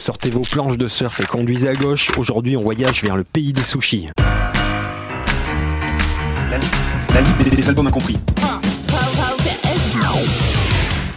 [0.00, 2.10] Sortez vos planches de surf et conduisez à gauche.
[2.16, 4.08] Aujourd'hui, on voyage vers le pays des sushis.
[6.50, 6.58] La,
[7.12, 8.16] la des albums incompris.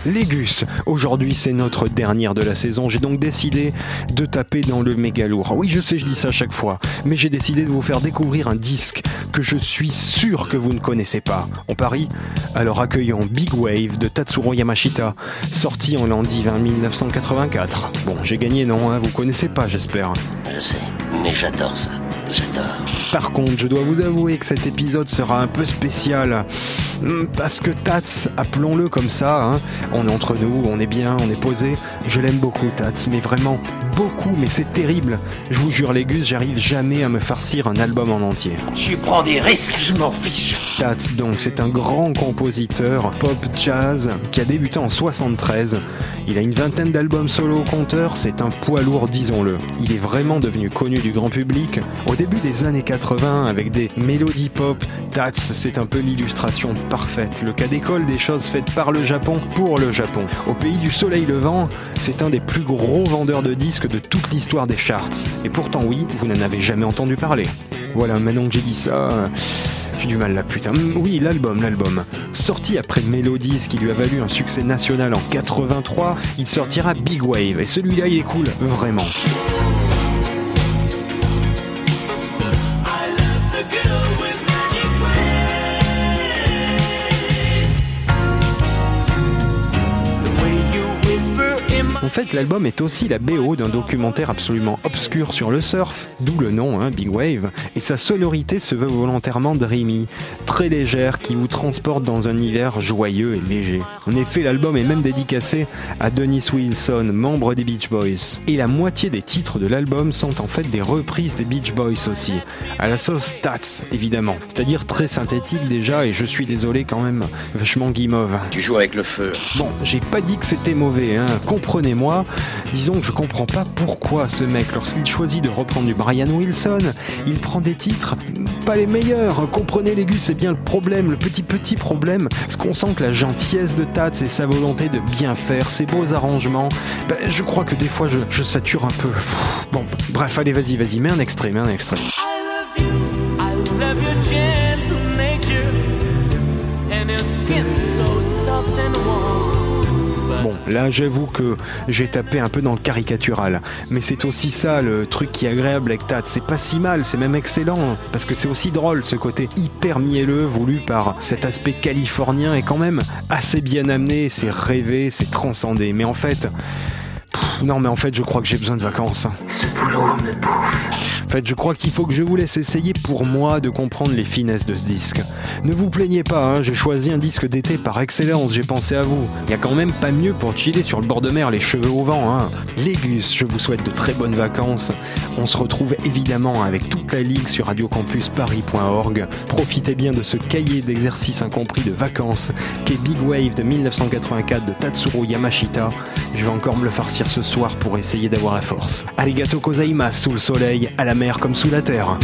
[0.05, 3.73] Légus, aujourd'hui c'est notre dernière de la saison, j'ai donc décidé
[4.13, 5.53] de taper dans le méga lourd.
[5.55, 8.01] Oui je sais je dis ça à chaque fois, mais j'ai décidé de vous faire
[8.01, 9.01] découvrir un disque
[9.31, 11.47] que je suis sûr que vous ne connaissez pas.
[11.69, 12.09] On parie?
[12.53, 15.15] Alors accueillons Big Wave de Tatsuro Yamashita,
[15.51, 17.91] sorti en l'an divin 1984.
[18.05, 20.11] Bon j'ai gagné non, hein, vous connaissez pas j'espère.
[20.53, 20.77] Je sais,
[21.23, 21.91] mais j'adore ça.
[22.31, 22.85] J'adore.
[23.11, 26.45] Par contre, je dois vous avouer que cet épisode sera un peu spécial.
[27.03, 29.61] Hmm, Parce que Tats, appelons-le comme ça, hein,
[29.93, 31.73] on est entre nous, on est bien, on est posé.
[32.07, 33.59] Je l'aime beaucoup, Tats, mais vraiment
[33.95, 35.19] beaucoup, mais c'est terrible.
[35.51, 38.53] Je vous jure, les gus, j'arrive jamais à me farcir un album en entier.
[38.73, 40.55] Tu prends des risques, je m'en fiche.
[40.79, 45.77] Tats, donc, c'est un grand compositeur pop jazz qui a débuté en 73.
[46.27, 49.57] Il a une vingtaine d'albums solo au compteur, c'est un poids lourd, disons-le.
[49.81, 51.79] Il est vraiment devenu connu du grand public.
[52.05, 57.43] Au début des années 80, avec des mélodies pop, Tats, c'est un peu l'illustration parfaite.
[57.45, 60.25] Le cas d'école des choses faites par le Japon pour le Japon.
[60.47, 61.69] Au pays du soleil levant,
[62.01, 65.23] c'est un des plus gros vendeurs de disques de toute l'histoire des charts.
[65.45, 67.45] Et pourtant, oui, vous n'en avez jamais entendu parler.
[67.95, 69.29] Voilà, maintenant que j'ai dit ça.
[69.97, 70.73] j'ai du mal là, putain.
[70.95, 72.03] Oui, l'album, l'album.
[72.33, 77.23] Sorti après Melodies, qui lui a valu un succès national en 83, il sortira Big
[77.23, 77.61] Wave.
[77.61, 79.05] Et celui-là, il est cool, vraiment.
[92.03, 96.37] En fait, l'album est aussi la BO d'un documentaire absolument obscur sur le surf, d'où
[96.37, 100.07] le nom, hein, Big Wave, et sa sonorité se veut volontairement dreamy,
[100.45, 103.81] très légère, qui vous transporte dans un hiver joyeux et léger.
[104.05, 105.65] En effet, l'album est même dédicacé
[106.01, 108.39] à Dennis Wilson, membre des Beach Boys.
[108.47, 112.09] Et la moitié des titres de l'album sont en fait des reprises des Beach Boys
[112.11, 112.33] aussi,
[112.79, 114.35] à la sauce Stats, évidemment.
[114.49, 117.23] C'est-à-dire très synthétique déjà, et je suis désolé quand même,
[117.55, 118.37] vachement guimauve.
[118.51, 119.31] Tu joues avec le feu.
[119.57, 121.27] Bon, j'ai pas dit que c'était mauvais, hein.
[121.93, 122.25] Comprenez-moi.
[122.73, 126.79] Disons que je comprends pas pourquoi ce mec, lorsqu'il choisit de reprendre du Brian Wilson,
[127.27, 128.15] il prend des titres
[128.65, 129.49] pas les meilleurs.
[129.51, 132.29] Comprenez les gus, c'est bien le problème, le petit petit problème.
[132.29, 135.85] Parce qu'on sent que la gentillesse de Tats et sa volonté de bien faire, ses
[135.85, 136.69] beaux arrangements,
[137.07, 139.09] ben, je crois que des fois je, sature un peu.
[139.71, 141.97] Bon, bref, allez, vas-y, vas-y, mets un extrait, mets un extrait.
[148.43, 149.62] Soft and warm.
[150.41, 151.55] Bon, là j'avoue que
[151.87, 155.49] j'ai tapé un peu dans le caricatural, mais c'est aussi ça le truc qui est
[155.49, 159.03] agréable avec Tat, c'est pas si mal, c'est même excellent, parce que c'est aussi drôle
[159.03, 164.29] ce côté hyper mielleux voulu par cet aspect californien et quand même assez bien amené,
[164.29, 166.49] c'est rêvé, c'est transcendé, mais en fait...
[167.31, 169.27] pff, Non mais en fait je crois que j'ai besoin de vacances.
[171.33, 174.23] Fait, je crois qu'il faut que je vous laisse essayer pour moi de comprendre les
[174.23, 175.19] finesses de ce disque.
[175.63, 179.01] Ne vous plaignez pas, hein, j'ai choisi un disque d'été par excellence, j'ai pensé à
[179.01, 179.27] vous.
[179.47, 181.59] Il y a quand même pas mieux pour chiller sur le bord de mer, les
[181.59, 182.37] cheveux au vent.
[182.37, 182.51] Hein.
[182.77, 184.91] Je vous souhaite de très bonnes vacances.
[185.39, 189.27] On se retrouve évidemment avec toute la ligue sur radiocampusparis.org.
[189.47, 192.51] Profitez bien de ce cahier d'exercices incompris de vacances
[192.85, 195.89] qu'est Big Wave de 1984 de Tatsuro Yamashita.
[196.35, 199.05] Je vais encore me le farcir ce soir pour essayer d'avoir la force.
[199.17, 199.59] Arigato
[200.11, 202.17] sous le soleil, à la comme sous la terre.